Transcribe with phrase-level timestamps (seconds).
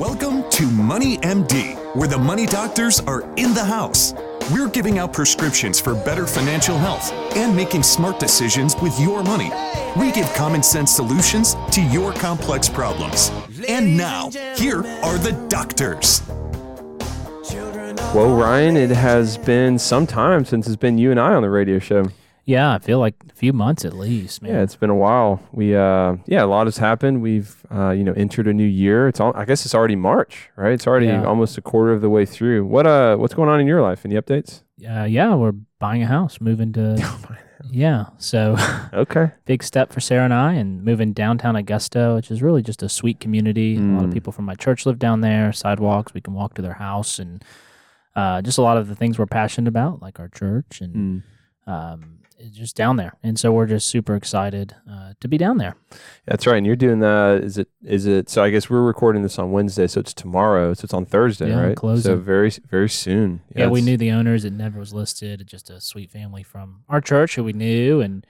[0.00, 4.14] Welcome to Money MD, where the money doctors are in the house.
[4.50, 9.50] We're giving out prescriptions for better financial health and making smart decisions with your money.
[9.98, 13.30] We give common sense solutions to your complex problems.
[13.68, 16.22] And now, here are the doctors.
[18.14, 21.50] Well, Ryan, it has been some time since it's been you and I on the
[21.50, 22.06] radio show.
[22.50, 24.52] Yeah, I feel like a few months at least, man.
[24.52, 25.40] Yeah, it's been a while.
[25.52, 27.22] We, uh, yeah, a lot has happened.
[27.22, 29.06] We've, uh, you know, entered a new year.
[29.06, 30.72] It's all, I guess it's already March, right?
[30.72, 31.24] It's already Yeah.
[31.24, 32.66] almost a quarter of the way through.
[32.66, 34.04] What, uh, what's going on in your life?
[34.04, 34.62] Any updates?
[34.84, 36.96] Uh, yeah, we're buying a house, moving to.
[37.70, 38.56] yeah, so
[38.92, 39.30] Okay.
[39.44, 42.88] big step for Sarah and I, and moving downtown Augusta, which is really just a
[42.88, 43.76] sweet community.
[43.76, 44.14] A lot of Mm.
[44.14, 45.52] people from my church live down there.
[45.52, 47.44] Sidewalks, we can walk to their house, and
[48.16, 51.22] uh, just a lot of the things we're passionate about, like our church, and
[51.68, 51.70] Mm.
[51.72, 52.16] um,
[52.52, 53.16] just down there.
[53.22, 55.76] And so we're just super excited uh, to be down there.
[56.26, 56.56] That's right.
[56.56, 57.42] And you're doing that.
[57.42, 57.68] Is it?
[57.84, 58.28] Is it?
[58.28, 60.74] So I guess we're recording this on Wednesday, so it's tomorrow.
[60.74, 61.98] So it's on Thursday, Yeah, right?
[61.98, 63.42] So very, very soon.
[63.54, 64.44] Yeah, we knew the owners.
[64.44, 65.46] It never was listed.
[65.46, 68.26] Just a sweet family from our church who we knew, and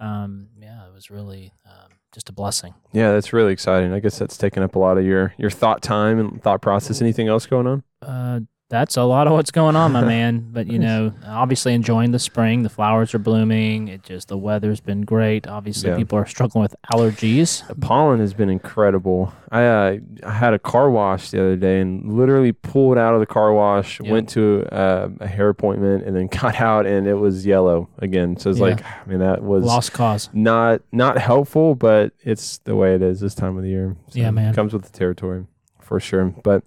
[0.00, 2.74] um, yeah, it was really um, just a blessing.
[2.92, 3.92] Yeah, that's really exciting.
[3.92, 7.00] I guess that's taken up a lot of your your thought time and thought process.
[7.00, 7.82] Anything else going on?
[8.02, 8.40] Uh,
[8.70, 10.48] that's a lot of what's going on, my man.
[10.52, 12.62] But you know, obviously enjoying the spring.
[12.62, 13.88] The flowers are blooming.
[13.88, 15.46] It just the weather's been great.
[15.46, 15.96] Obviously, Yeah.
[15.96, 17.66] people are struggling with allergies.
[17.66, 19.32] The pollen has been incredible.
[19.50, 19.96] I, uh,
[20.26, 23.52] I had a car wash the other day and literally pulled out of the car
[23.54, 24.12] wash, Yeah.
[24.12, 28.36] went to uh, a hair appointment, and then got out and it was yellow again.
[28.36, 28.66] So it's Yeah.
[28.66, 30.28] like, I mean, that was Lost cause.
[30.34, 33.96] not not helpful, but it's the way it is this time of the year.
[34.08, 34.50] So Yeah, man.
[34.52, 35.46] it comes with the territory
[35.88, 36.26] for sure.
[36.44, 36.62] But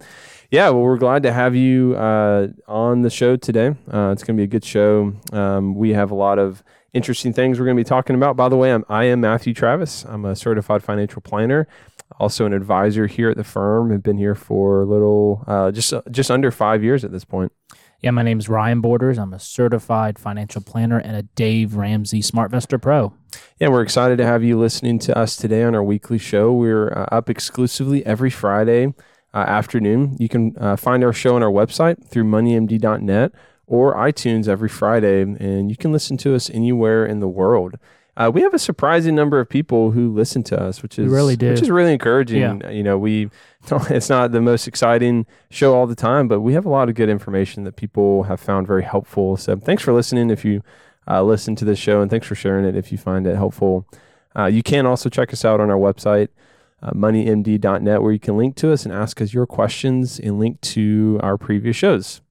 [0.50, 3.68] yeah, well, we're glad to have you uh, on the show today.
[3.94, 5.14] Uh, it's going to be a good show.
[5.32, 8.36] Um, we have a lot of interesting things we're going to be talking about.
[8.36, 10.04] By the way, I'm, I am Matthew Travis.
[10.06, 11.68] I'm a certified financial planner,
[12.20, 13.94] also an advisor here at the firm.
[13.94, 17.54] I've been here for a little, uh, just just under five years at this point.
[18.02, 19.20] Yeah, my name's Ryan Borders.
[19.20, 23.14] I'm a certified financial planner and a Dave Ramsey SmartVestor Pro.
[23.60, 26.52] Yeah, we're excited to have you listening to us today on our weekly show.
[26.52, 28.96] We're uh, up exclusively every Friday
[29.36, 30.18] uh, afternoon.
[30.20, 33.34] You can uh, find our show on our website through moneymd.net
[33.68, 37.76] or iTunes every Friday, and you can listen to us anywhere in the world.
[38.18, 41.36] Uh, we have a surprising number of people who listen to us, which is really
[41.36, 41.50] do.
[41.50, 42.42] which is really encouraging.
[42.70, 43.30] You know, we
[43.90, 46.96] it's not the most exciting show all the time, but we have a lot of
[46.96, 49.38] good information that people have found very helpful.
[49.38, 50.30] So thanks for listening.
[50.30, 50.62] If you
[51.08, 53.88] uh, listen to this show, and thanks for sharing it if you find it helpful.
[54.38, 56.30] Uh, you can also check us out on our website,
[56.82, 60.62] uh, moneymd.net, where you can link to us and ask us your questions and link
[60.62, 62.22] to our previous shows.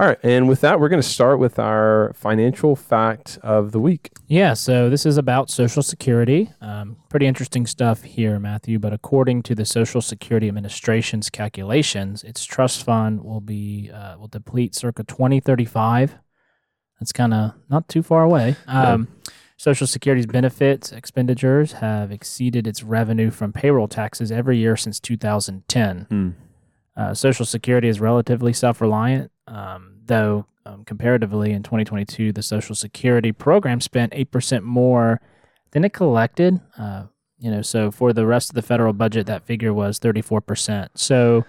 [0.00, 3.78] All right, and with that, we're going to start with our financial fact of the
[3.78, 4.10] week.
[4.28, 6.50] Yeah, so this is about Social Security.
[6.62, 8.78] Um, pretty interesting stuff here, Matthew.
[8.78, 14.28] But according to the Social Security Administration's calculations, its trust fund will be uh, will
[14.28, 16.14] deplete circa 2035.
[16.98, 18.56] That's kind of not too far away.
[18.66, 19.08] Um,
[19.58, 26.06] Social Security's benefits expenditures have exceeded its revenue from payroll taxes every year since 2010.
[27.00, 32.74] Uh, Social Security is relatively self reliant, um, though, um, comparatively in 2022, the Social
[32.74, 35.18] Security program spent 8% more
[35.70, 36.60] than it collected.
[36.76, 37.04] Uh,
[37.38, 40.88] you know, so for the rest of the federal budget, that figure was 34%.
[40.94, 41.46] So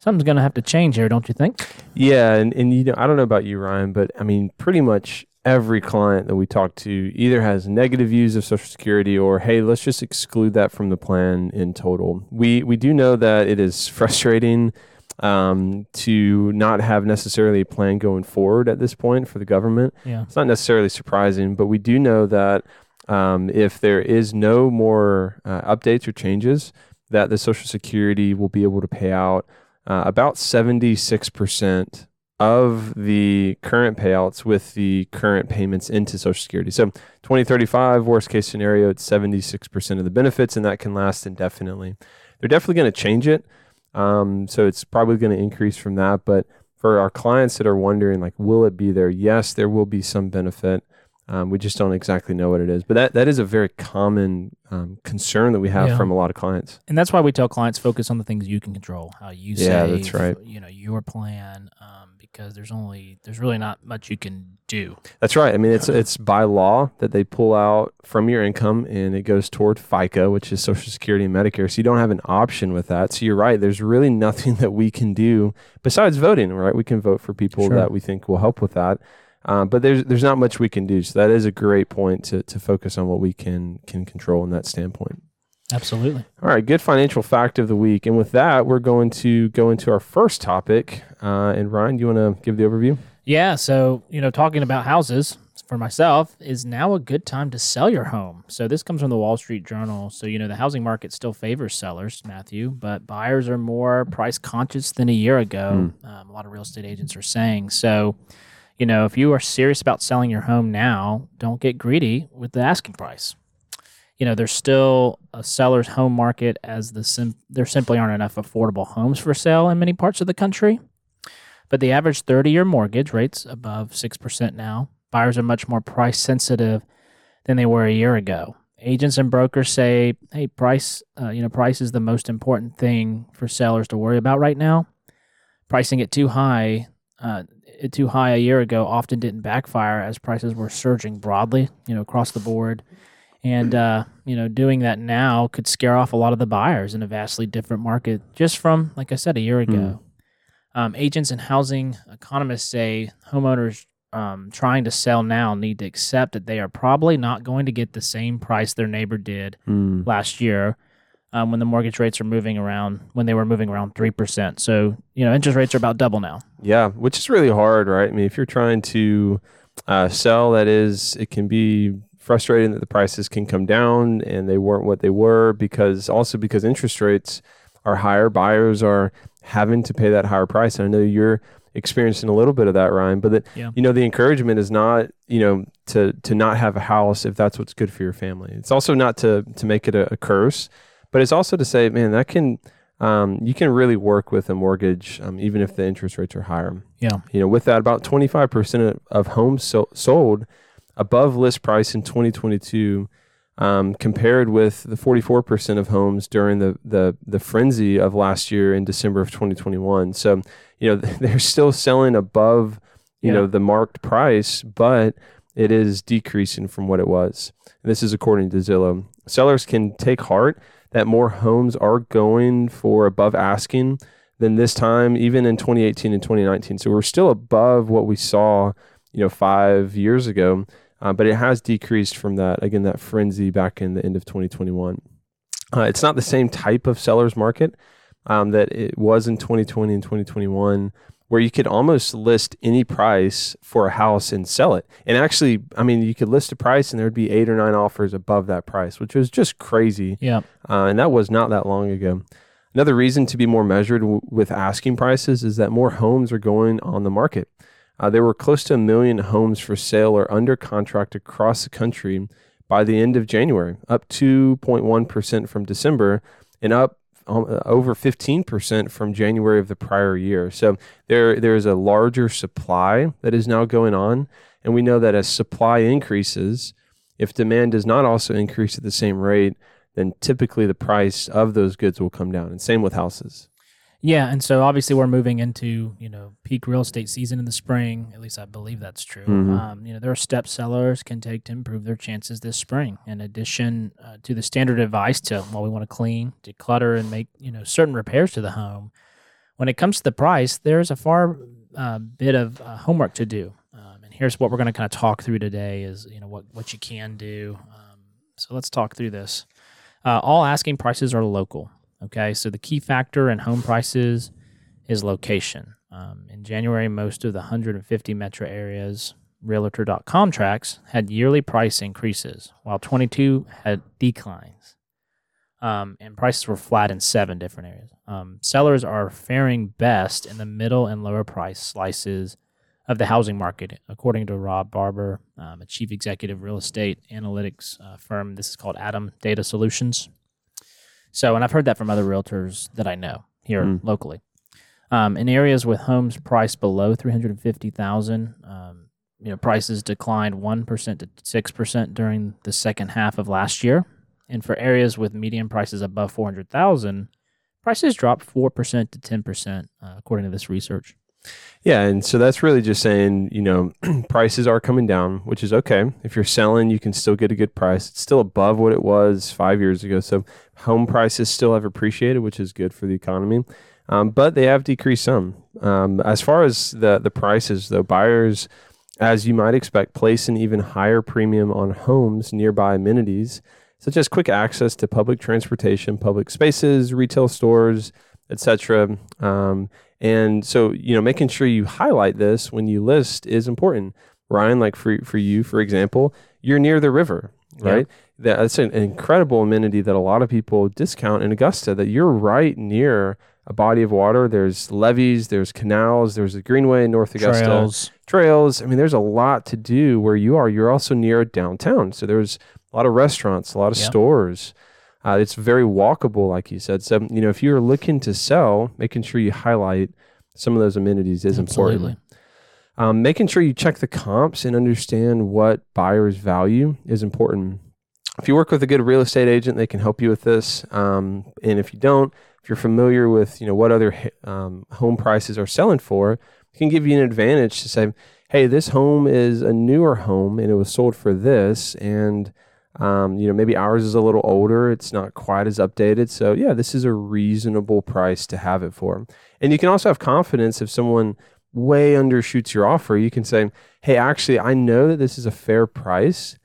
[0.00, 1.66] something's going to have to change here, don't you think?
[1.94, 4.82] Yeah, and, and you know, I don't know about you, Ryan, but I mean, pretty
[4.82, 9.40] much every client that we talk to either has negative views of Social Security or,
[9.40, 12.26] hey, let's just exclude that from the plan in total.
[12.30, 14.72] We we do know that it is frustrating
[15.20, 19.94] um, to not have necessarily a plan going forward at this point for the government.
[20.04, 20.22] Yeah.
[20.22, 22.64] It's not necessarily surprising, but we do know that
[23.06, 26.72] um, if there is no more uh, updates or changes,
[27.10, 29.46] that the Social Security will be able to pay out
[29.86, 32.06] uh, about 76%
[32.40, 36.70] of the current payouts with the current payments into Social Security.
[36.70, 36.86] So
[37.22, 41.96] 2035, worst case scenario, it's 76% of the benefits, and that can last indefinitely.
[42.40, 43.46] They're definitely going to change it.
[43.94, 46.24] Um, so it's probably going to increase from that.
[46.24, 49.08] But for our clients that are wondering, like, will it be there?
[49.08, 50.82] Yes, there will be some benefit.
[51.26, 52.82] Um, we just don't exactly know what it is.
[52.84, 55.96] But that, that is a very common um, concern that we have Yeah.
[55.96, 56.80] from a lot of clients.
[56.86, 59.54] And that's why we tell clients focus on the things you can control, how you
[59.54, 60.36] Yeah, save, that's right.
[60.44, 64.96] you know, your plan, um, because there's only, there's really not much you can do.
[65.20, 65.54] That's right.
[65.54, 69.22] I mean, it's it's by law that they pull out from your income and it
[69.22, 71.70] goes toward FICA, which is Social Security and Medicare.
[71.70, 73.12] So you don't have an option with that.
[73.12, 73.60] So you're right.
[73.60, 76.52] There's really nothing that we can do besides voting.
[76.52, 76.74] Right?
[76.74, 77.76] We can vote for people Sure.
[77.76, 78.98] that we think will help with that.
[79.46, 81.02] Um, but there's there's not much we can do.
[81.02, 84.42] So that is a great point to to focus on what we can can control
[84.44, 85.22] in that standpoint.
[85.72, 86.24] Absolutely.
[86.42, 88.06] All right, good financial fact of the week.
[88.06, 91.02] And with that, we're going to go into our first topic.
[91.22, 92.98] Uh, and Ryan, do you want to give the overview?
[93.24, 93.54] Yeah.
[93.54, 97.88] So, you know, talking about houses for myself is now a good time to sell
[97.88, 98.44] your home.
[98.48, 100.10] So, this comes from the Wall Street Journal.
[100.10, 104.36] So, you know, the housing market still favors sellers, Matthew, but buyers are more price
[104.36, 105.92] conscious than a year ago.
[106.04, 107.70] Um, a lot of real estate agents are saying.
[107.70, 108.16] So,
[108.78, 112.52] you know, if you are serious about selling your home now, don't get greedy with
[112.52, 113.34] the asking price.
[114.18, 118.36] You know, there's still a seller's home market as the sim- there simply aren't enough
[118.36, 120.80] affordable homes for sale in many parts of the country.
[121.68, 124.88] But the average 30 year mortgage rates above 6% now.
[125.10, 126.82] Buyers are much more price sensitive
[127.44, 128.56] than they were a year ago.
[128.80, 133.26] Agents and brokers say, hey, price, uh, you know, price is the most important thing
[133.32, 134.86] for sellers to worry about right now.
[135.68, 136.88] Pricing it too high,
[137.18, 137.44] uh,
[137.92, 142.02] too high a year ago often didn't backfire as prices were surging broadly, you know,
[142.02, 142.82] across the board.
[143.44, 146.94] And, uh, you know, doing that now could scare off a lot of the buyers
[146.94, 150.00] in a vastly different market just from, like I said, a year ago.
[150.74, 156.32] Um, agents and housing economists say homeowners um, trying to sell now need to accept
[156.32, 160.06] that they are probably not going to get the same price their neighbor did Mm.
[160.06, 160.76] last year
[161.32, 164.58] um, when the mortgage rates are moving around when they were moving around 3%.
[164.58, 166.40] So, you know, interest rates are about double now.
[166.62, 168.08] Yeah, which is really hard, right?
[168.08, 169.40] I mean, if you're trying to
[169.86, 171.94] uh, sell, that is, it can be
[172.28, 176.38] frustrating that the prices can come down and they weren't what they were because also
[176.38, 177.42] because interest rates
[177.84, 179.12] are higher, buyers are
[179.42, 180.78] having to pay that higher price.
[180.78, 181.42] And I know you're
[181.74, 183.72] experiencing a little bit of that, Ryan, but that, Yeah.
[183.74, 187.34] you know, the encouragement is not, you know, to, to not have a house if
[187.34, 188.52] that's what's good for your family.
[188.54, 190.70] It's also not to, to make it a, a curse,
[191.12, 192.58] but it's also to say, man, that can,
[193.00, 196.42] um, you can really work with a mortgage, um, even if the interest rates are
[196.42, 196.82] higher.
[197.00, 197.18] Yeah.
[197.32, 200.46] You know, with that, about 25% of, of homes so, sold
[200.96, 203.08] above list price in 2022,
[203.58, 208.74] um, compared with the 44% of homes during the, the, the frenzy of last year
[208.74, 210.12] in December of 2021.
[210.12, 210.42] So,
[210.78, 212.80] you know, they're still selling above,
[213.22, 213.40] you Yeah.
[213.40, 215.14] know, the marked price, but
[215.54, 217.52] it is decreasing from what it was.
[217.82, 219.04] And this is according to Zillow.
[219.26, 220.60] Sellers can take heart
[220.90, 223.98] that more homes are going for above asking
[224.40, 226.78] than this time, even in 2018 and 2019.
[226.78, 228.72] So we're still above what we saw,
[229.12, 230.66] you know, five years ago,
[231.04, 234.24] uh, but it has decreased from that again that frenzy back in the end of
[234.24, 235.00] 2021.
[235.76, 237.74] Uh, it's not the same type of seller's market
[238.26, 240.92] um, that it was in 2020 and 2021,
[241.28, 244.86] where you could almost list any price for a house and sell it.
[245.04, 247.56] And actually, I mean, you could list a price and there would be eight or
[247.56, 250.16] nine offers above that price, which was just crazy.
[250.20, 250.38] Yeah.
[250.68, 252.22] Uh, and that was not that long ago.
[252.72, 256.38] Another reason to be more measured w- with asking prices is that more homes are
[256.38, 257.48] going on the market.
[257.98, 261.70] Uh, there were close to a million homes for sale or under contract across the
[261.70, 262.28] country
[262.68, 266.22] by the end of January, up 2.1% from December
[266.60, 270.50] and up um, uh, over 15% from January of the prior year.
[270.50, 270.76] So
[271.08, 274.28] there there is a larger supply that is now going on.
[274.62, 276.74] And we know that as supply increases,
[277.18, 279.56] if demand does not also increase at the same rate,
[279.94, 282.48] then typically the price of those goods will come down.
[282.48, 283.48] And same with houses.
[284.06, 287.52] Yeah, and so obviously we're moving into you know peak real estate season in the
[287.52, 288.12] spring.
[288.12, 289.24] At least I believe that's true.
[289.24, 289.58] Mhm.
[289.58, 292.98] Um, you know there are steps sellers can take to improve their chances this spring.
[293.06, 297.10] In addition uh, to the standard advice to well we want to clean, declutter, and
[297.10, 298.92] make you know certain repairs to the home.
[299.56, 301.38] When it comes to the price, there's a far
[301.74, 303.54] uh, bit of uh, homework to do.
[303.72, 306.28] Um, and here's what we're going to kind of talk through today: is you know
[306.28, 307.58] what what you can do.
[307.74, 308.00] Um,
[308.36, 309.46] so let's talk through this.
[310.04, 311.70] Uh, all asking prices are local.
[312.04, 314.30] Okay, so the key factor in home prices
[314.88, 315.74] is location.
[315.90, 322.52] Um, in January, most of the 150 metro areas Realtor.com tracks had yearly price increases,
[322.62, 324.76] while 22 had declines.
[325.60, 327.90] Um, and prices were flat in seven different areas.
[328.06, 332.36] Um, sellers are faring best in the middle and lower price slices
[332.86, 337.80] of the housing market, according to Rob Barber, um, a chief executive real estate analytics
[337.80, 338.34] uh, firm.
[338.34, 340.10] This is called ATTOM Data Solutions.
[341.14, 343.80] So, and I've heard that from other realtors that I know here Mm.
[343.84, 344.20] locally.
[344.90, 348.86] Um, in areas with homes priced below three hundred fifty thousand, um,
[349.20, 353.62] you know, prices declined one percent to six percent during the second half of last
[353.64, 353.84] year.
[354.28, 357.08] And for areas with median prices above four hundred thousand,
[357.62, 360.96] prices dropped four percent to ten percent, uh, according to this research.
[361.62, 363.72] Yeah, and so that's really just saying, you know,
[364.10, 365.92] prices are coming down, which is okay.
[366.02, 367.88] If you're selling, you can still get a good price.
[367.88, 370.00] It's still above what it was five years ago.
[370.00, 370.26] So
[370.58, 373.44] home prices still have appreciated, which is good for the economy.
[373.88, 375.36] Um, but they have decreased some.
[375.60, 378.48] Um, as far as the the prices, though, buyers,
[379.00, 383.42] as you might expect, place an even higher premium on homes nearby amenities,
[383.78, 387.92] such as quick access to public transportation, public spaces, retail stores,
[388.30, 388.96] etc.
[389.20, 389.68] Um,
[390.00, 393.94] and so, you know, making sure you highlight this when you list is important.
[394.28, 397.86] Ryan, like for for you, for example, you're near the river, right?
[398.18, 398.36] Yeah.
[398.36, 401.74] That's an incredible amenity that a lot of people discount in Augusta.
[401.74, 404.26] That you're right near a body of water.
[404.28, 407.90] There's levees, there's canals, there's a greenway in North Augusta, Trails.
[408.06, 408.62] trails.
[408.62, 410.48] I mean, there's a lot to do where you are.
[410.48, 412.38] You're also near downtown, so there's
[412.72, 413.84] a lot of restaurants, a lot of Yeah.
[413.84, 414.54] stores.
[415.04, 416.82] Uh, it's very walkable, like you said.
[416.82, 419.90] So, you know, if you're looking to sell, making sure you highlight
[420.34, 421.74] some of those amenities is Absolutely.
[421.74, 421.98] important.
[422.76, 427.60] Um, making sure you check the comps and understand what buyers value is important.
[428.18, 430.64] If you work with a good real estate agent, they can help you with this.
[430.72, 433.94] Um, and if you don't, if you're familiar with you know what other
[434.24, 437.92] um, home prices are selling for, it can give you an advantage to say,
[438.30, 442.32] hey, this home is a newer home and it was sold for this, and
[442.80, 446.08] um, you know maybe ours is a little older, it's not quite as updated.
[446.08, 449.06] So yeah, this is a reasonable price to have it for.
[449.40, 451.16] And you can also have confidence if someone
[451.52, 453.50] way undershoots your offer, you can say,
[453.82, 456.36] hey, actually, I know that this is a fair price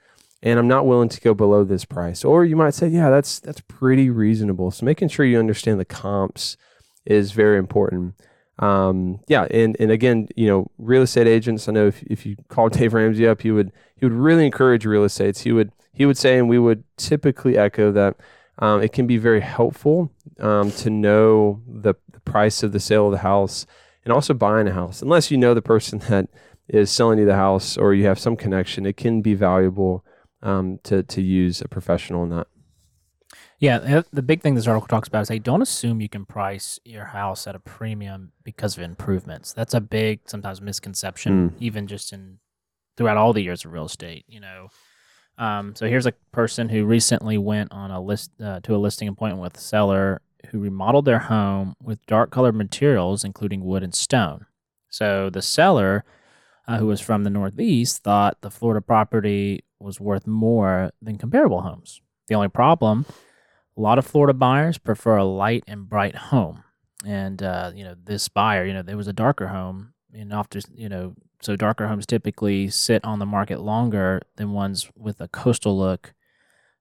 [0.41, 2.23] and I'm not willing to go below this price.
[2.23, 4.71] Or you might say, yeah, that's that's pretty reasonable.
[4.71, 6.55] So making sure you understand the comps
[7.05, 8.15] is very important.
[8.59, 11.67] Um, yeah, and and again, you know, real estate agents.
[11.67, 14.85] I know if, if you call Dave Ramsey up, he would he would really encourage
[14.85, 15.41] real estates.
[15.41, 18.15] He would he would say, and we would typically echo that
[18.57, 23.07] um, it can be very helpful um, to know the, the price of the sale
[23.07, 23.65] of the house
[24.05, 25.01] and also buying a house.
[25.01, 26.29] Unless you know the person that
[26.69, 30.05] is selling you the house or you have some connection, it can be valuable
[30.41, 32.47] um, to to use a professional in that.
[33.59, 36.25] Yeah, the- the big thing this article talks about is they don't assume you can
[36.25, 39.51] price your house at a premium because of improvements.
[39.51, 42.39] That's a big sometimes misconception, even just in
[42.95, 44.23] throughout all the years of real estate.
[44.29, 44.69] You know,
[45.39, 49.07] um, so here's a person who recently went on a list uh, to a listing
[49.07, 53.95] appointment with a seller who remodeled their home with dark colored materials, including wood and
[53.95, 54.45] stone.
[54.89, 56.03] So the seller,
[56.67, 61.61] uh, who was from the Northeast, thought the Florida property was worth more than comparable
[61.61, 62.01] homes.
[62.27, 63.05] The only problem
[63.79, 66.65] a lot of Florida buyers prefer a light and bright home.
[67.05, 70.61] And, uh, you know, this buyer, you know, there was a darker home and often,
[70.75, 75.27] you know, so darker homes typically sit on the market longer than ones with a
[75.27, 76.13] coastal look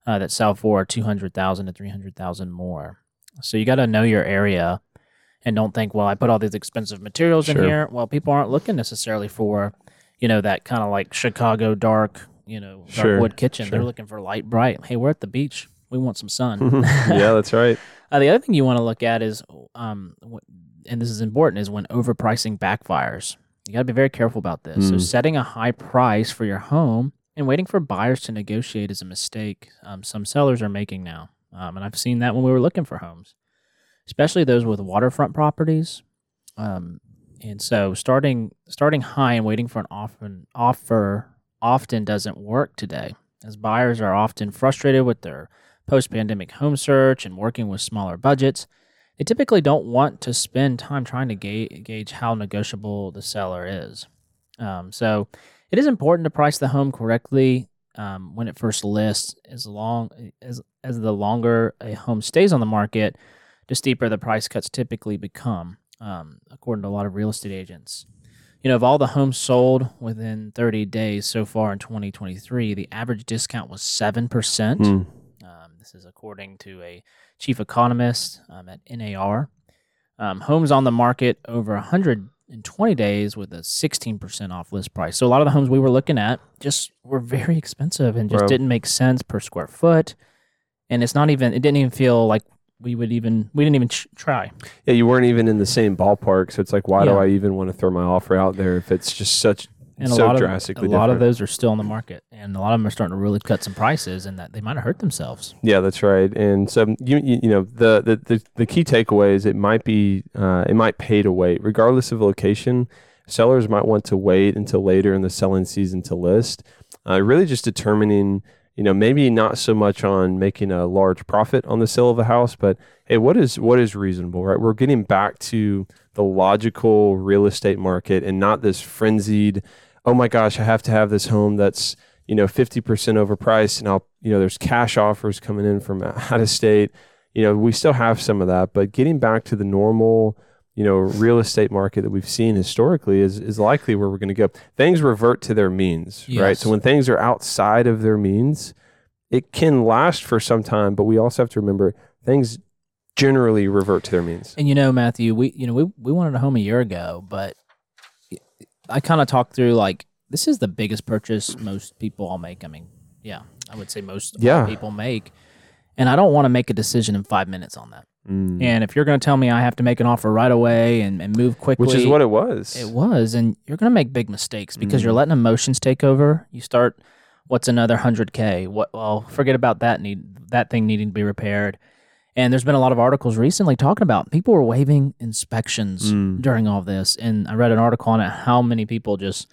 [0.06, 2.98] uh, that sell for 200,000 to 300,000 more.
[3.42, 4.80] So you got to know your area
[5.44, 7.88] and don't think, well, I put all these expensive materials in here.
[7.90, 9.74] Well, people aren't looking necessarily for,
[10.18, 13.70] you know, that kind of like Chicago dark, you know, dark Sure, wood kitchen.
[13.70, 14.84] They're looking for light, bright.
[14.86, 15.68] Hey, we're at the beach.
[15.90, 16.58] We want some sun.
[16.82, 17.78] yeah, that's right.
[18.10, 19.42] Uh, the other thing you want to look at is,
[19.74, 20.16] um,
[20.86, 23.36] and this is important, is when overpricing backfires.
[23.68, 24.88] You got to be very careful about this.
[24.88, 25.00] So, Mm.
[25.02, 29.04] setting a high price for your home and waiting for buyers to negotiate is a
[29.04, 31.28] mistake um, some sellers are making now.
[31.52, 33.34] Um, and I've seen that when we were looking for homes,
[34.06, 36.02] especially those with waterfront properties.
[36.56, 37.00] Um,
[37.42, 41.26] and so, starting starting high and waiting for an often offer
[41.60, 45.50] often doesn't work today, as buyers are often frustrated with their
[45.86, 48.66] post pandemic home search and working with smaller budgets,
[49.18, 53.66] they typically don't want to spend time trying to ga- gauge how negotiable the seller
[53.66, 54.06] is.
[54.58, 55.28] Um, so
[55.70, 59.34] it is important to price the home correctly um, when it first lists.
[59.44, 60.10] As long
[60.40, 63.16] as as the longer a home stays on the market,
[63.66, 67.52] the steeper the price cuts typically become, um, according to a lot of real estate
[67.52, 68.06] agents.
[68.62, 72.88] You know, of all the homes sold within 30 days so far in 2023, the
[72.90, 74.28] average discount was 7%.
[74.28, 75.06] Mm.
[75.78, 77.04] This is according to a
[77.38, 79.48] chief economist um, at NAR.
[80.18, 85.16] Um, homes on the market over 120 days with a 16% off list price.
[85.16, 88.28] So a lot of the homes we were looking at just were very expensive and
[88.28, 88.48] just Wow.
[88.48, 90.16] didn't make sense per square foot.
[90.90, 92.42] And it's not even, it didn't even feel like
[92.80, 94.50] we would even, we didn't even try.
[94.84, 97.54] Yeah, you weren't even in the same ballpark, so it's like, why do I even
[97.54, 100.36] want to throw my offer out there if it's just such And so a lot
[100.36, 102.80] of drastically a lot of those are still on the market, and a lot of
[102.80, 105.54] them are starting to really cut some prices, and that they might have hurt themselves.
[105.62, 106.34] Yeah, that's right.
[106.36, 109.84] And so you you, you know the, the the the key takeaway is it might
[109.84, 112.88] be uh, it might pay to wait regardless of location.
[113.26, 116.62] Sellers might want to wait until later in the selling season to list.
[117.06, 118.42] Uh, really, just determining
[118.76, 122.18] you know maybe not so much on making a large profit on the sale of
[122.20, 124.60] a house, but hey, what is what is reasonable, right?
[124.60, 129.62] We're getting back to the logical real estate market and not this frenzied.
[130.08, 131.96] Oh my gosh, I have to have this home that's
[132.26, 136.40] you know 50% overpriced and I'll you know there's cash offers coming in from out
[136.40, 136.90] of state.
[137.34, 140.36] You know we still have some of that but getting back to the normal
[140.74, 144.28] you know real estate market that we've seen historically is is likely where we're going
[144.28, 144.48] to go.
[144.76, 146.56] Things revert to their means right?
[146.56, 148.72] So when things are outside of their means
[149.30, 152.58] it can last for some time, but we also have to remember things
[153.14, 154.54] generally revert to their means.
[154.56, 157.22] And you know, Matthew, we you know we we wanted a home a year ago,
[157.28, 157.54] but
[158.88, 162.64] I kind of talked through like this is the biggest purchase most people all make.
[162.64, 162.88] I mean,
[163.22, 164.66] yeah, I would say most Yeah.
[164.66, 165.32] people make,
[165.96, 168.04] and I don't want to make a decision in five minutes on that.
[168.28, 168.62] Mm.
[168.62, 171.00] And if you're going to tell me I have to make an offer right away
[171.00, 172.76] and, and move quickly, Which is what it was.
[172.76, 175.04] It was, and you're going to make big mistakes because Mm.
[175.04, 176.46] you're letting emotions take over.
[176.50, 177.00] You start,
[177.46, 178.66] what's another hundred k?
[178.66, 178.90] What?
[178.92, 181.78] Well, forget about that need that thing needing to be repaired.
[182.38, 186.40] And there's been a lot of articles recently talking about people were waiving inspections Mm.
[186.40, 188.30] during all this, and I read an article on it.
[188.30, 189.48] How many people just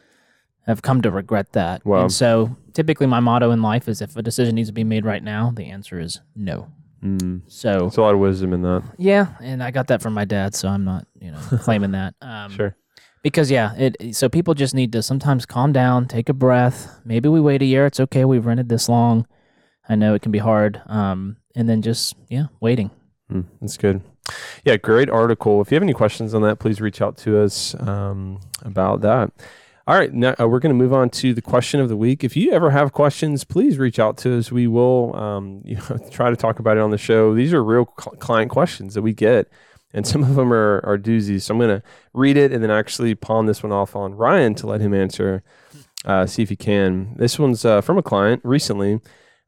[0.68, 1.84] have come to regret that?
[1.84, 2.02] Wow.
[2.04, 5.04] And so, typically, my motto in life is: if a decision needs to be made
[5.04, 6.68] right now, the answer is no.
[7.04, 7.42] Mm.
[7.48, 8.84] So There's a lot of wisdom in that.
[8.98, 12.14] yeah, and I got that from my dad, so I'm not, you know, claiming that.
[12.22, 12.76] Um, Sure.
[13.24, 17.00] because yeah, it so people just need to sometimes calm down, take a breath.
[17.04, 17.88] Maybe we wait a year.
[17.88, 18.26] It's okay.
[18.26, 19.26] We've rented this long.
[19.90, 20.82] I know it can be hard.
[20.86, 22.92] Um, and then just yeah, waiting.
[23.32, 24.02] Mm, that's good.
[24.64, 25.62] Yeah, great article.
[25.62, 29.32] If you have any questions on that, please reach out to us um, about that.
[29.88, 32.24] All right, now uh, we're going to move on to the question of the week.
[32.24, 34.52] If you ever have questions, please reach out to us.
[34.52, 37.36] We will, um, you know, try to talk about it on the show.
[37.36, 39.48] These are real cl- client questions that we get,
[39.94, 41.44] and some of them are, are doozies.
[41.44, 41.84] So I'm going to
[42.14, 45.44] read it and then actually pawn this one off on Ryan to let him answer.
[46.04, 47.16] Uh, see if he can.
[47.18, 49.02] This one's uh, from a client recently.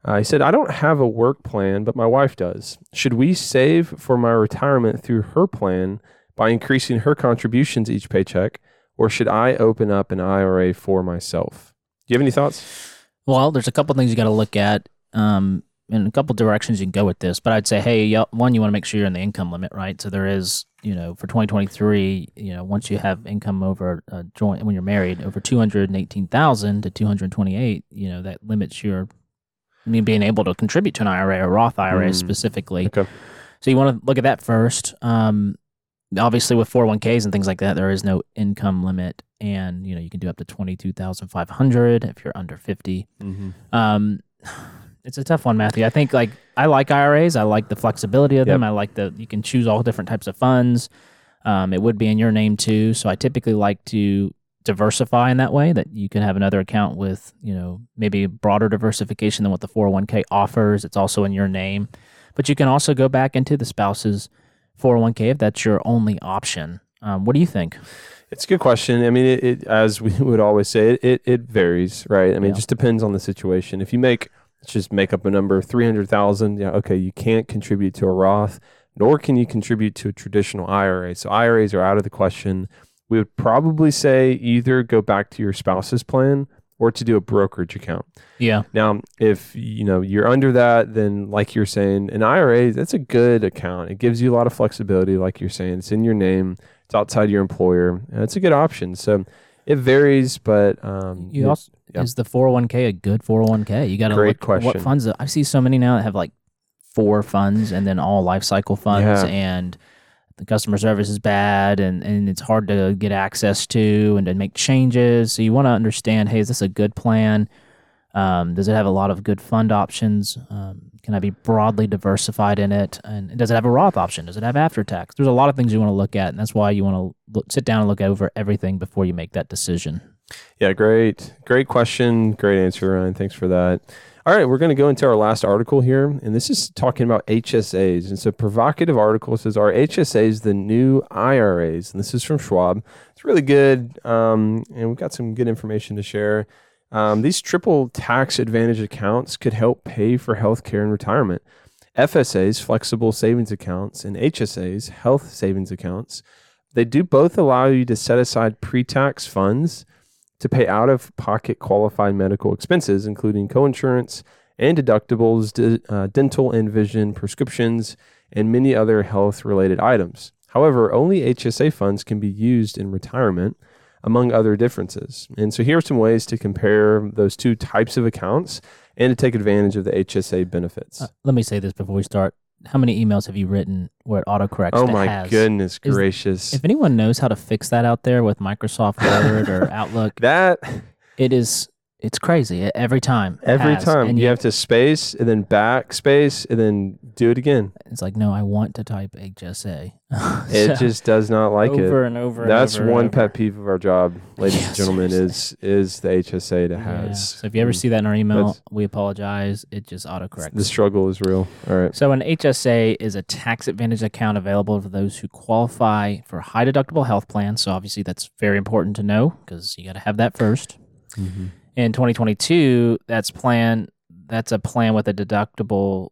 [0.04, 2.78] Uh, he said, I don't have a work plan, but my wife does.
[2.92, 6.00] Should we save for my retirement through her plan
[6.36, 8.60] by increasing her contributions each paycheck,
[8.96, 11.74] or should I open up an IRA for myself?
[12.06, 12.94] Do you have any thoughts?
[13.26, 14.88] Well, there's a couple things you got to look at.
[15.12, 18.60] Um, a couple directions you can go with this, but I'd say, hey, one, you
[18.60, 20.00] want to make sure you're in the income limit, right?
[20.00, 24.24] So there is, you know, for 2023, you know, once you have income over a
[24.34, 29.08] joint when you're married over 218,000 to 228, you know, that limits your
[29.88, 32.14] Mean, being able to contribute to an IRA or Roth IRA Mm.
[32.14, 32.86] specifically.
[32.86, 33.06] Okay.
[33.60, 34.94] So you want to look at that first.
[35.02, 35.56] Um,
[36.18, 40.00] obviously, with 401ks and things like that, there is no income limit, and you know
[40.00, 43.06] you can do up to 22,500 if you're under 50.
[43.22, 43.50] Mm-hmm.
[43.72, 44.20] Um,
[45.04, 45.84] it's a tough one, Matthew.
[45.84, 47.36] I think like I like IRAs.
[47.36, 48.62] I like the flexibility of them.
[48.62, 50.88] I like the you can choose all different types of funds.
[51.44, 52.94] Um, it would be in your name too.
[52.94, 54.34] So I typically like to
[54.68, 58.68] diversify in that way that you can have another account with you know maybe broader
[58.68, 60.84] diversification than what the 401k offers.
[60.84, 61.88] It's also in your name,
[62.34, 64.28] but you can also go back into the spouse's
[64.80, 66.80] 401k if that's your only option.
[67.00, 67.78] Um, what do you think?
[68.30, 69.02] It's a good question.
[69.04, 72.34] I mean, it, it as we would always say, it, it, it varies, right?
[72.34, 72.50] I mean, Yeah.
[72.50, 73.80] it just depends on the situation.
[73.80, 74.28] If you make,
[74.60, 78.60] let's just make up a number, 300,000, yeah, okay, you can't contribute to a Roth,
[78.96, 81.14] nor can you contribute to a traditional IRA.
[81.14, 82.68] So IRAs are out of the question.
[83.08, 86.46] We would probably say either go back to your spouse's plan
[86.78, 88.04] or to do a brokerage account.
[88.38, 92.94] Yeah, Now, if you know you're under that, then like you're saying, an IRA that's
[92.94, 93.90] a good account.
[93.90, 95.78] It gives you a lot of flexibility, like you're saying.
[95.78, 96.56] It's in your name.
[96.84, 98.00] It's outside your employer.
[98.12, 98.94] And it's a good option.
[98.94, 99.24] So
[99.66, 102.02] it varies, but um, You also yeah.
[102.02, 103.90] is the 401k a good 401k?
[103.90, 105.08] You got to Great look at what funds.
[105.18, 106.30] I see so many now that have like
[106.94, 109.28] four funds and then all life cycle funds Yeah.
[109.28, 109.76] and
[110.38, 114.34] the customer service is bad and, and it's hard to get access to and to
[114.34, 115.32] make changes.
[115.32, 117.48] So you want to understand, hey, is this a good plan?
[118.14, 120.38] Um, does it have a lot of good fund options?
[120.50, 122.98] Um, can I be broadly diversified in it?
[123.04, 124.26] And does it have a Roth option?
[124.26, 125.14] Does it have after tax?
[125.14, 126.96] There's a lot of things you want to look at, and that's why you want
[126.96, 130.00] to look, sit down and look over everything before you make that decision.
[130.58, 131.34] Yeah, great.
[131.44, 132.32] Great question.
[132.32, 133.14] Great answer, Ryan.
[133.14, 133.80] Thanks for that.
[134.26, 137.06] All right, we're going to go into our last article here, and this is talking
[137.06, 138.12] about HSAs.
[138.12, 139.34] It's a provocative article.
[139.38, 141.92] Says, Are HSAs the new IRAs?
[141.92, 142.84] And this is from Schwab.
[143.12, 146.46] It's really good, um, and we've got some good information to share.
[146.92, 151.40] Um, these triple tax advantage accounts could help pay for health care and retirement.
[151.96, 156.22] FSAs, flexible savings accounts, and HSAs, health savings accounts,
[156.74, 159.86] they do both allow you to set aside pre tax funds
[160.40, 164.22] to pay out of pocket qualified medical expenses, including coinsurance
[164.58, 167.96] and deductibles, uh, dental and vision, prescriptions,
[168.32, 170.32] and many other health related items.
[170.48, 173.56] However, only HSA funds can be used in retirement,
[174.02, 175.28] among other differences.
[175.36, 178.60] And so, here are some ways to compare those two types of accounts
[178.96, 181.02] and to take advantage of the HSA benefits.
[181.02, 182.34] Uh, let me say this before we start.
[182.66, 184.70] How many emails have you written where it autocorrects?
[184.74, 185.30] oh my has?
[185.30, 186.52] goodness Is- gracious.
[186.52, 190.58] If anyone knows how to fix that out there with Microsoft Word or Outlook, that
[191.16, 191.68] it is
[192.00, 193.40] It's crazy every time.
[193.42, 193.82] Every has.
[193.84, 197.72] time and you have to space and then backspace and then do it again.
[197.86, 199.92] It's like no, I want to type HSA.
[200.50, 201.80] It just does not like it.
[201.80, 202.42] over and over.
[202.42, 203.12] and That's over and one over.
[203.12, 206.78] pet peeve of our job, ladies Yeah, and gentlemen, is is the HSA to Yeah.
[207.08, 207.30] has.
[207.30, 207.76] So if you ever Mm.
[207.76, 209.66] see that in our email, That's- we apologize.
[209.72, 210.54] It just autocorrects.
[210.54, 211.48] the struggle is real.
[211.68, 211.96] All right.
[211.96, 216.64] So, an HSA is a tax advantage account available for those who qualify for high
[216.64, 217.60] deductible health plans.
[217.60, 220.76] So, obviously, that's very important to know because you got to have that 1st
[221.78, 223.86] In 2022, that's plan
[224.26, 226.08] that's a plan with a deductible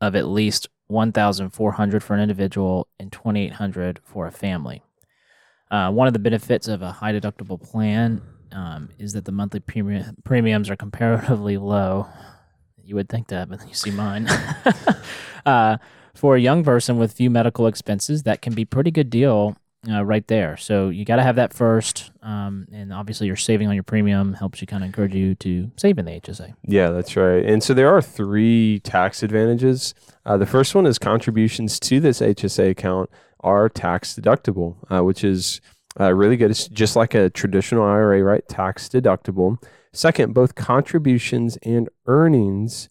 [0.00, 4.80] of at least 1,400 for an individual and 2,800 for a family.
[5.72, 9.58] Uh, one of the benefits of a high deductible plan um, is that the monthly
[9.58, 12.06] premium, premiums are comparatively low.
[12.80, 14.28] You would think that, but you see mine.
[15.44, 15.78] uh,
[16.14, 19.56] for a young person with few medical expenses, that can be pretty good deal
[19.88, 20.56] uh, right there.
[20.56, 24.34] So you got to have that first, um, and obviously your saving on your premium
[24.34, 26.54] helps you kind of encourage you to save in the HSA.
[26.64, 27.44] Yeah, that's right.
[27.44, 29.94] And so there are three tax advantages.
[30.26, 33.10] Uh, the first one is contributions to this HSA account
[33.40, 35.60] are tax deductible, uh, which is
[36.00, 36.50] uh, really good.
[36.50, 38.46] It's just like a traditional IRA, right?
[38.48, 39.62] Tax deductible.
[39.92, 42.88] Second, both contributions and earnings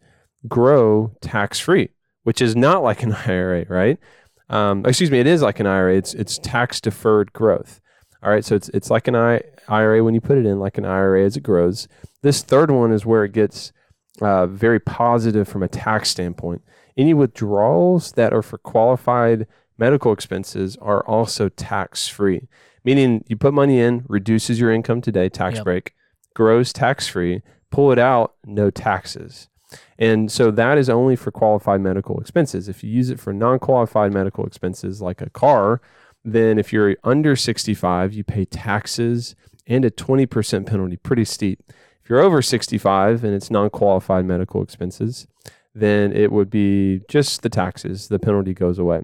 [0.48, 1.90] grow tax free,
[2.24, 4.00] which is not like an IRA, right?
[4.50, 5.96] Um, excuse me, it is like an IRA.
[5.96, 7.82] It's it's tax deferred growth.
[8.24, 10.78] All right, so it's it's like an I, IRA when you put it in, like
[10.78, 11.88] an IRA as it grows.
[12.24, 13.72] This third one is where it gets
[14.22, 16.62] uh, very positive from a tax standpoint.
[16.98, 19.46] Any withdrawals that are for qualified
[19.78, 22.48] medical expenses are also tax free,
[22.84, 25.64] meaning you put money in, reduces your income today, tax Yep.
[25.64, 25.94] break,
[26.34, 29.50] grows tax free, pull it out, no taxes.
[29.98, 32.70] And so that is only for qualified medical expenses.
[32.70, 35.82] If you use it for non qualified medical expenses like a car,
[36.24, 41.62] then if you're under 65, you pay taxes and a 20% penalty, pretty steep.
[42.04, 45.28] If you're over 65 and it's non qualified medical expenses,
[45.76, 48.08] then it would be just the taxes.
[48.08, 49.04] The penalty goes away.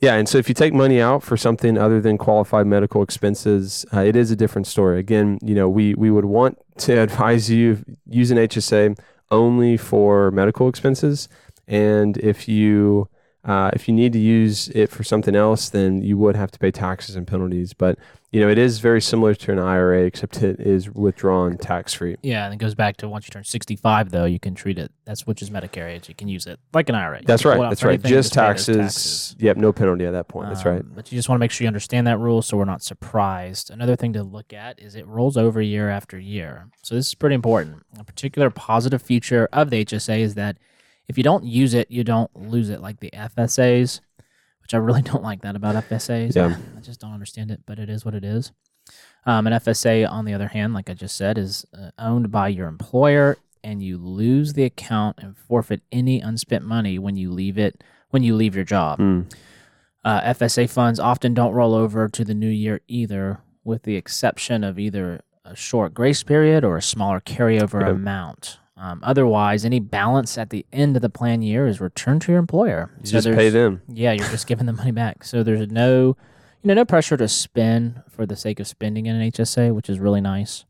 [0.00, 3.84] Yeah, and so if you take money out for something other than qualified medical expenses,
[3.92, 5.00] uh, it is a different story.
[5.00, 8.96] Again, you know, we we would want to advise you use an HSA
[9.30, 11.28] only for medical expenses,
[11.66, 13.08] and if you
[13.48, 16.58] uh, if you need to use it for something else, then you would have to
[16.58, 17.72] pay taxes and penalties.
[17.72, 17.98] But
[18.30, 22.16] you know, it is very similar to an IRA, except it is withdrawn tax free.
[22.20, 24.92] Yeah, and it goes back to once you turn 65, though, you can treat it,
[25.06, 26.10] that's which is Medicare age.
[26.10, 27.20] You can use it like an IRA.
[27.20, 27.54] You That's right.
[27.54, 28.02] pull it out That's right.
[28.02, 29.34] Just those taxes.
[29.38, 30.50] Yep, no penalty at that point.
[30.50, 30.80] That's right.
[30.80, 32.82] Um, But you just want to make sure you understand that rule so we're not
[32.82, 33.70] surprised.
[33.70, 36.68] Another thing to look at is it rolls over year after year.
[36.82, 37.82] So this is pretty important.
[37.98, 40.58] A particular positive feature of the HSA is that
[41.08, 44.00] if you don't use it, you don't lose it like the FSAs,
[44.62, 46.36] which I really don't like that about FSAs.
[46.36, 46.56] Yeah.
[46.76, 48.52] I just don't understand it, but it is what it is.
[49.26, 52.48] Um, an FSA, on the other hand, like I just said, is uh, owned by
[52.48, 57.58] your employer, and you lose the account and forfeit any unspent money when you leave
[57.58, 58.98] it when you leave your job.
[58.98, 59.30] Mm.
[60.04, 64.64] Uh, FSA funds often don't roll over to the new year either, with the exception
[64.64, 67.90] of either a short grace period or a smaller carryover Yeah.
[67.90, 68.58] amount.
[68.80, 72.38] Um, otherwise, any balance at the end of the plan year is returned to your
[72.38, 72.90] employer.
[73.02, 73.82] You just pay them.
[73.88, 75.24] Yeah, you're just giving the money back.
[75.24, 76.16] So there's no,
[76.62, 79.88] you know, no pressure to spend for the sake of spending in an HSA, which
[79.90, 80.64] is really nice.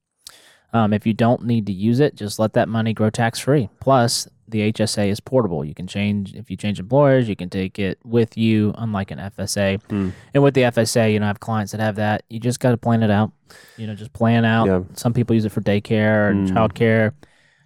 [0.72, 3.68] Um, if you don't need to use it, just let that money grow tax free.
[3.80, 5.64] Plus, the HSA is portable.
[5.64, 9.18] You can change if you change employers, you can take it with you, unlike an
[9.18, 9.82] FSA.
[9.88, 10.12] Mm.
[10.32, 12.22] And with the FSA, you know, I have clients that have that.
[12.30, 13.32] You just got to plan it out.
[13.76, 14.66] You know, just plan out.
[14.66, 14.80] Yeah.
[14.94, 16.54] Some people use it for daycare and Mm.
[16.54, 17.12] childcare.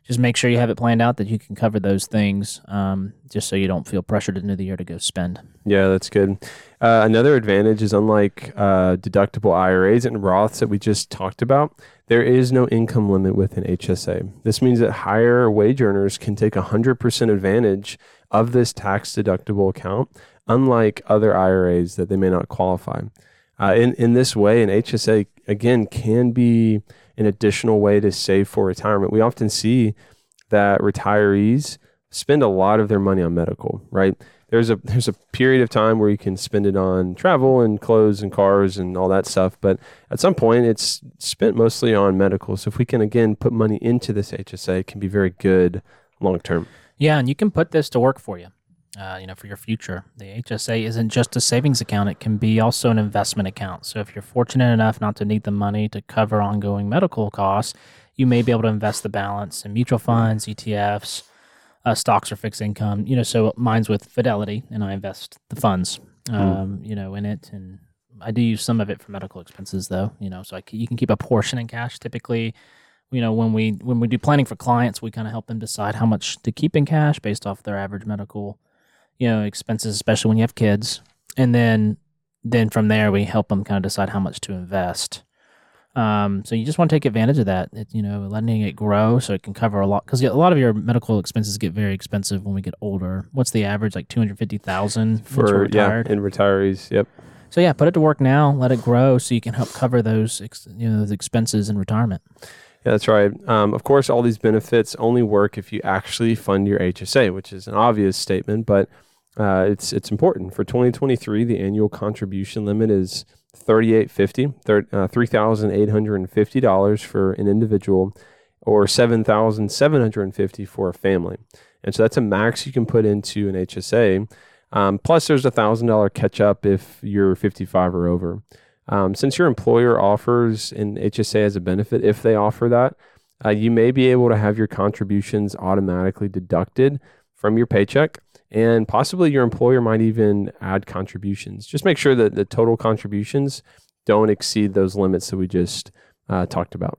[0.04, 3.12] Just make sure you have it planned out that you can cover those things, um,
[3.30, 5.40] just so you don't feel pressured into the year to go spend.
[5.64, 6.38] Yeah, that's good.
[6.80, 11.80] Uh, another advantage is unlike uh, deductible IRAs and Roths that we just talked about,
[12.08, 14.32] there is no income limit with an HSA.
[14.42, 17.98] This means that higher wage earners can take 100% advantage
[18.30, 20.10] of this tax deductible account,
[20.48, 23.02] unlike other IRAs that they may not qualify.
[23.60, 26.82] Uh, in, in this way, an HSA, again, can be
[27.22, 29.12] an additional way to save for retirement.
[29.12, 29.94] We often see
[30.50, 31.78] that retirees
[32.10, 34.14] spend a lot of their money on medical, right?
[34.50, 37.80] There's a there's a period of time where you can spend it on travel and
[37.80, 39.78] clothes and cars and all that stuff, but
[40.10, 42.56] at some point it's spent mostly on medical.
[42.56, 45.80] So if we can again put money into this HSA, it can be very good
[46.20, 46.66] long term.
[46.98, 48.48] Yeah, and you can put this to work for you.
[48.98, 50.04] Uh, you know, for your future.
[50.18, 53.86] The HSA isn't just a savings account; it can be also an investment account.
[53.86, 57.72] So, if you're fortunate enough not to need the money to cover ongoing medical costs,
[58.16, 61.22] you may be able to invest the balance in mutual funds, ETFs,
[61.86, 63.06] uh, stocks, or fixed income.
[63.06, 65.98] You know, so mine's with Fidelity, and I invest the funds.
[66.30, 67.78] Um, You know, in it, and
[68.20, 70.12] I do use some of it for medical expenses, though.
[70.20, 72.54] You know, so I c you can keep a portion in cash typically.
[73.10, 75.58] you know when we when we do planning for clients, we kind of help them
[75.58, 78.58] decide how much to keep in cash based off their average medical,
[79.22, 81.00] you know, expenses, especially when you have kids,
[81.36, 81.96] and then
[82.42, 85.22] then from there we help them kind of decide how much to invest.
[85.94, 88.74] Um, so you just want to take advantage of that, it, you know, letting it
[88.74, 91.72] grow so it can cover a lot because a lot of your medical expenses get
[91.72, 93.28] very expensive when we get older.
[93.30, 93.94] What's the average?
[93.94, 96.90] Like two hundred fifty thousand for yeah, in retirees.
[96.90, 97.06] Yep.
[97.50, 98.50] So yeah, put it to work now.
[98.50, 101.78] Let it grow so you can help cover those ex- you know those expenses in
[101.78, 102.22] retirement.
[102.84, 103.30] Yeah, that's right.
[103.48, 107.52] Um, of course, all these benefits only work if you actually fund your HSA, which
[107.52, 108.88] is an obvious statement, but
[109.38, 110.54] uh, it's it's important.
[110.54, 118.16] For 2023, the annual contribution limit is 3850, uh, $3,850 for an individual,
[118.60, 121.36] or 7750 for a family.
[121.84, 124.30] And so that's a max you can put into an HSA.
[124.72, 128.42] Um, plus, there's a thousand dollar catch up if you're 55 or over.
[128.88, 132.96] Um, since your employer offers an HSA as a benefit, if they offer that,
[133.44, 137.00] uh, you may be able to have your contributions automatically deducted
[137.34, 138.18] from your paycheck,
[138.52, 141.66] and possibly your employer might even add contributions.
[141.66, 143.62] Just make sure that the total contributions
[144.04, 145.90] don't exceed those limits that we just
[146.28, 146.98] uh, talked about.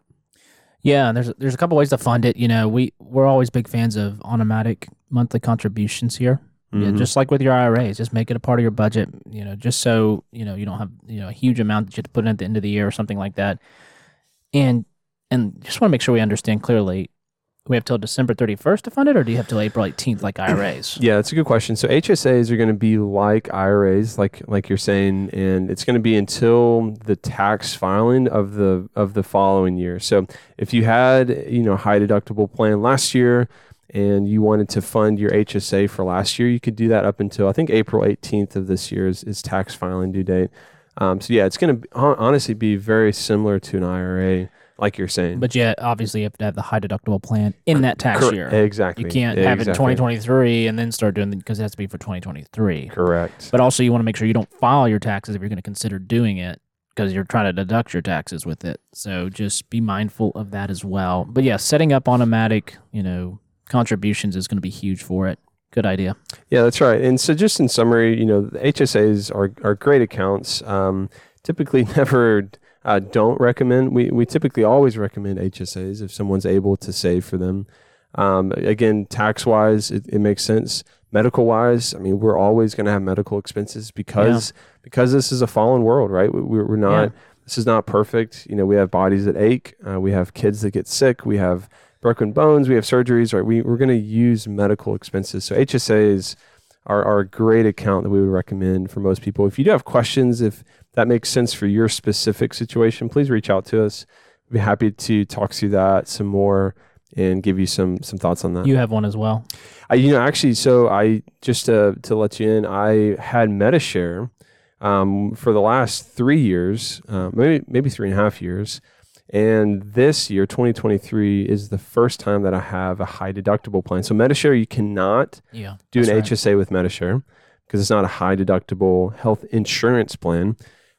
[0.82, 2.36] Yeah, there's there's a couple ways to fund it.
[2.36, 6.42] You know, we we're always big fans of automatic monthly contributions here.
[6.74, 6.84] Mm-hmm.
[6.84, 9.10] Yeah, just like with your IRAs, just make it a part of your budget.
[9.30, 11.96] You know, just so you know you don't have you know a huge amount that
[11.96, 13.60] you have to put in at the end of the year or something like that.
[14.54, 14.84] And
[15.32, 17.10] and just want to make sure we understand clearly.
[17.68, 20.22] We have till December 31st to fund it, or do you have till April 18th,
[20.22, 20.98] like IRAs?
[21.00, 21.78] yeah, that's a good question.
[21.78, 25.94] So HSAs are going to be like IRAs, like like you're saying, and it's going
[25.94, 30.00] to be until the tax filing of the of the following year.
[30.00, 33.48] So if you had you know high deductible plan last year,
[33.94, 37.20] and you wanted to fund your HSA for last year, you could do that up
[37.20, 40.50] until I think April 18th of this year is, is tax filing due date.
[40.98, 45.08] Um, so yeah, it's going to honestly be very similar to an IRA, like you're
[45.08, 45.40] saying.
[45.40, 48.34] But yet, obviously, you have to have the high deductible plan in that tax Cor-
[48.34, 48.50] year.
[48.50, 49.04] Exactly.
[49.04, 49.50] You can't exactly.
[49.50, 51.98] have it in 2023 and then start doing it because it has to be for
[51.98, 52.90] 2023.
[52.90, 53.50] Correct.
[53.52, 55.58] But also, you want to make sure you don't file your taxes if you're going
[55.58, 56.60] to consider doing it
[56.96, 58.80] because you're trying to deduct your taxes with it.
[58.94, 61.26] So just be mindful of that as well.
[61.26, 65.40] But yeah, setting up automatic, you know, contributions is going to be huge for it.
[65.72, 66.16] Good idea.
[66.50, 67.02] Yeah, that's right.
[67.02, 70.62] And so, just in summary, you know, the HSAs are, are great accounts.
[70.64, 71.10] Um,
[71.42, 72.48] typically, never
[72.86, 73.94] uh, don't recommend.
[73.94, 77.68] We, we typically always recommend HSAs if someone's able to save for them.
[78.16, 80.84] Um, again, tax wise, it, it, makes sense.
[81.12, 84.62] Medical wise, I mean, we're always going to have medical expenses because yeah.
[84.84, 86.32] because this is a fallen world, right?
[86.34, 87.04] We, we're not.
[87.06, 87.10] Yeah.
[87.46, 88.48] This is not perfect.
[88.50, 89.76] You know, we have bodies that ache.
[89.86, 91.26] Uh, we have kids that get sick.
[91.26, 91.68] We have
[92.04, 93.44] broken bones, we have surgeries, right?
[93.44, 95.46] We, we're going to use medical expenses.
[95.46, 96.36] So HSAs
[96.86, 99.48] are, are a great account that we would recommend for most people.
[99.48, 103.50] If you do have questions, if that makes sense for your specific situation, please reach
[103.50, 104.06] out to us.
[104.50, 106.76] We'd be happy to talk through that some more
[107.16, 108.66] and give you some some thoughts on that.
[108.66, 109.46] You have one as well.
[109.90, 114.30] I, you know, actually, so I just to to let you in, I had Medi-Share
[114.82, 118.82] um, for the last three years, uh, maybe maybe three and a half years.
[119.34, 124.04] And this year, 2023, is the first time that I have a high deductible plan.
[124.04, 126.24] So Medi-Share, you cannot yeah, do an right.
[126.24, 127.24] HSA with Medi-Share
[127.66, 130.56] because it's not a high deductible health insurance plan.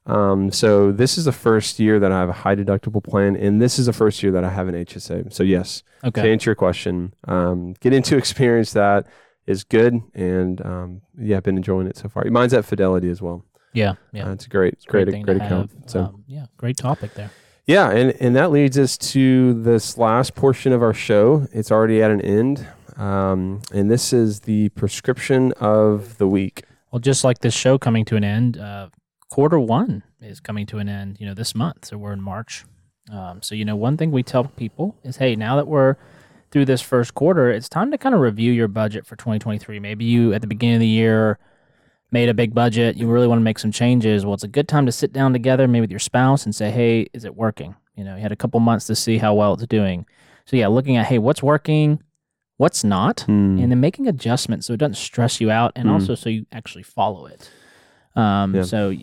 [0.07, 3.63] Um, so this is the first year that I have a high deductible plan, and
[3.63, 5.33] this is the first year that I have an HSA.
[5.33, 6.23] So yes, okay.
[6.23, 9.07] to answer your question, um, getting to experience that
[9.47, 12.25] is good, and um, yeah, I've been enjoying it so far.
[12.25, 13.45] Mine's at Fidelity as well.
[13.73, 15.71] Yeah, yeah, uh, it's a great, it's great, great, great account.
[15.71, 15.91] Have.
[15.91, 17.31] So um, yeah, great topic there.
[17.67, 21.47] Yeah, and, and that leads us to this last portion of our show.
[21.53, 22.67] It's already at an end.
[22.97, 26.65] Um, and this is the prescription of the week.
[26.93, 28.91] Well, just like this show coming to an end, uh,
[29.31, 31.87] quarter one is coming to an end, you know, this month.
[31.87, 32.65] So we're in March.
[33.11, 35.97] Um, so, you know, one thing we tell people is hey, now that we're
[36.51, 39.81] through this first quarter, it's time to kind of review your budget for 2023.
[39.81, 41.39] Maybe you, at the beginning of the year,
[42.11, 44.69] made a big budget, you really want to make some changes, well, it's a good
[44.69, 47.75] time to sit down together, maybe with your spouse, and say, hey, is it working?
[47.97, 50.07] You know, you had a couple months to see how well it's doing.
[50.47, 52.03] So, yeah, looking at, hey, what's working,
[52.57, 53.61] what's not, mm.
[53.63, 55.93] and then making adjustments so it doesn't stress you out and mm.
[55.93, 57.51] also so you actually follow it.
[58.15, 58.63] Um, yeah.
[58.63, 58.95] So,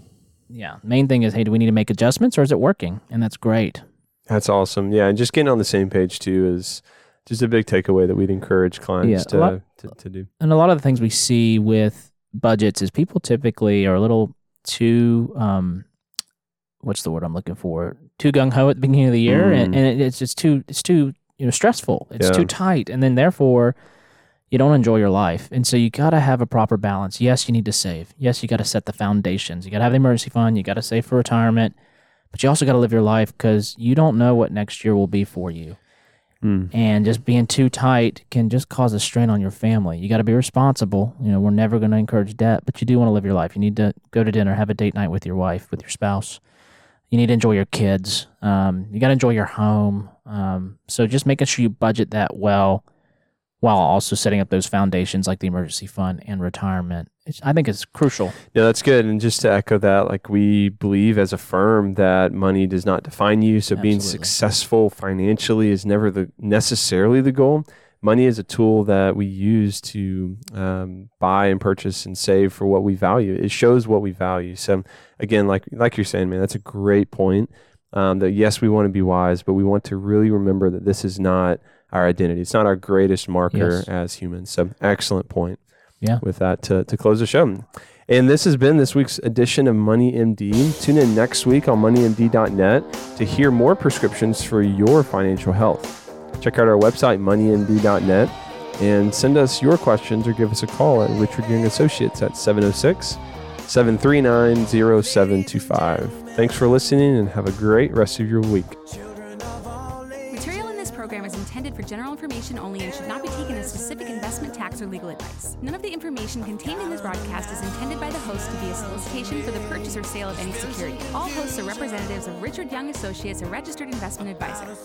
[0.50, 3.02] yeah, main thing is, hey, do we need to make adjustments or is it working?
[3.10, 3.82] And that's great.
[4.28, 4.92] That's awesome.
[4.92, 6.82] Yeah, and just getting on the same page too is
[7.26, 10.28] just a big takeaway that we'd encourage clients yeah, to, lot, to, to do.
[10.40, 14.02] And a lot of the things we see with budgets is people typically are a
[14.02, 15.86] little too um,
[16.82, 17.98] what's the word I'm looking for?
[18.18, 19.64] Too gung ho at the beginning of the year, mm.
[19.64, 22.08] and, and it's just too it's too you know stressful.
[22.12, 22.34] It's yeah.
[22.34, 23.76] too tight, and then therefore
[24.50, 25.48] you don't enjoy your life.
[25.52, 27.22] And so you got to have a proper balance.
[27.22, 28.14] Yes, you need to save.
[28.18, 29.66] Yes, you got to set the foundations.
[29.66, 30.58] You got to have the emergency fund.
[30.58, 31.74] You got to save for retirement,
[32.32, 34.94] but you also got to live your life because you don't know what next year
[34.94, 35.78] will be for you.
[36.44, 36.74] Mm.
[36.74, 40.00] and just being too tight can just cause a strain on your family.
[40.00, 41.16] You got to be responsible.
[41.22, 43.36] You know, we're never going to encourage debt, but you do want to live your
[43.36, 43.56] life.
[43.56, 45.90] You need to go to dinner, have a date night with your wife, with your
[45.90, 46.40] spouse.
[47.12, 48.26] You need to enjoy your kids.
[48.42, 50.10] Um, you got to enjoy your home.
[50.26, 52.84] Um, so just making sure you budget that well
[53.62, 57.10] while also setting up those foundations like the emergency fund and retirement.
[57.28, 58.34] It's, I think it's crucial.
[58.56, 59.06] Yeah, that's good.
[59.06, 63.04] And just to echo that, like we believe as a firm that money does not
[63.04, 63.62] define you.
[63.62, 67.64] So being successful financially is never the necessarily the goal.
[68.02, 72.66] Money is a tool that we use to um, buy and purchase and save for
[72.66, 73.36] what we value.
[73.36, 74.56] It shows what we value.
[74.56, 74.84] So
[75.20, 77.52] again, like like you're saying, man, that's a great point.
[77.94, 80.84] Um, that yes, we want to be wise, but we want to really remember that
[80.86, 81.60] this is not
[81.92, 82.42] our identity.
[82.42, 83.88] It's not our greatest marker Yes.
[83.88, 84.50] as humans.
[84.50, 85.60] So excellent point
[86.00, 86.20] Yeah.
[86.22, 87.64] with that to, to close the show.
[88.10, 90.74] And this has been this week's edition of Money MD.
[90.82, 92.84] Tune in next week on moneymd.net
[93.18, 95.98] to hear more prescriptions for your financial health.
[96.42, 98.30] Check out our website, moneymd.net,
[98.82, 102.36] and send us your questions or give us a call at Richard Young Associates at
[102.36, 103.18] 706
[103.68, 106.12] 739 0725.
[106.36, 108.66] Thanks for listening and have a great rest of your week.
[111.62, 114.88] Intended for general information only and should not be taken as specific investment, tax, or
[114.88, 115.56] legal advice.
[115.62, 118.70] None of the information contained in this broadcast is intended by the host to be
[118.70, 120.98] a solicitation for the purchase or sale of any security.
[121.14, 124.76] All hosts are representatives of Richard Young Associates, a registered investment advisor.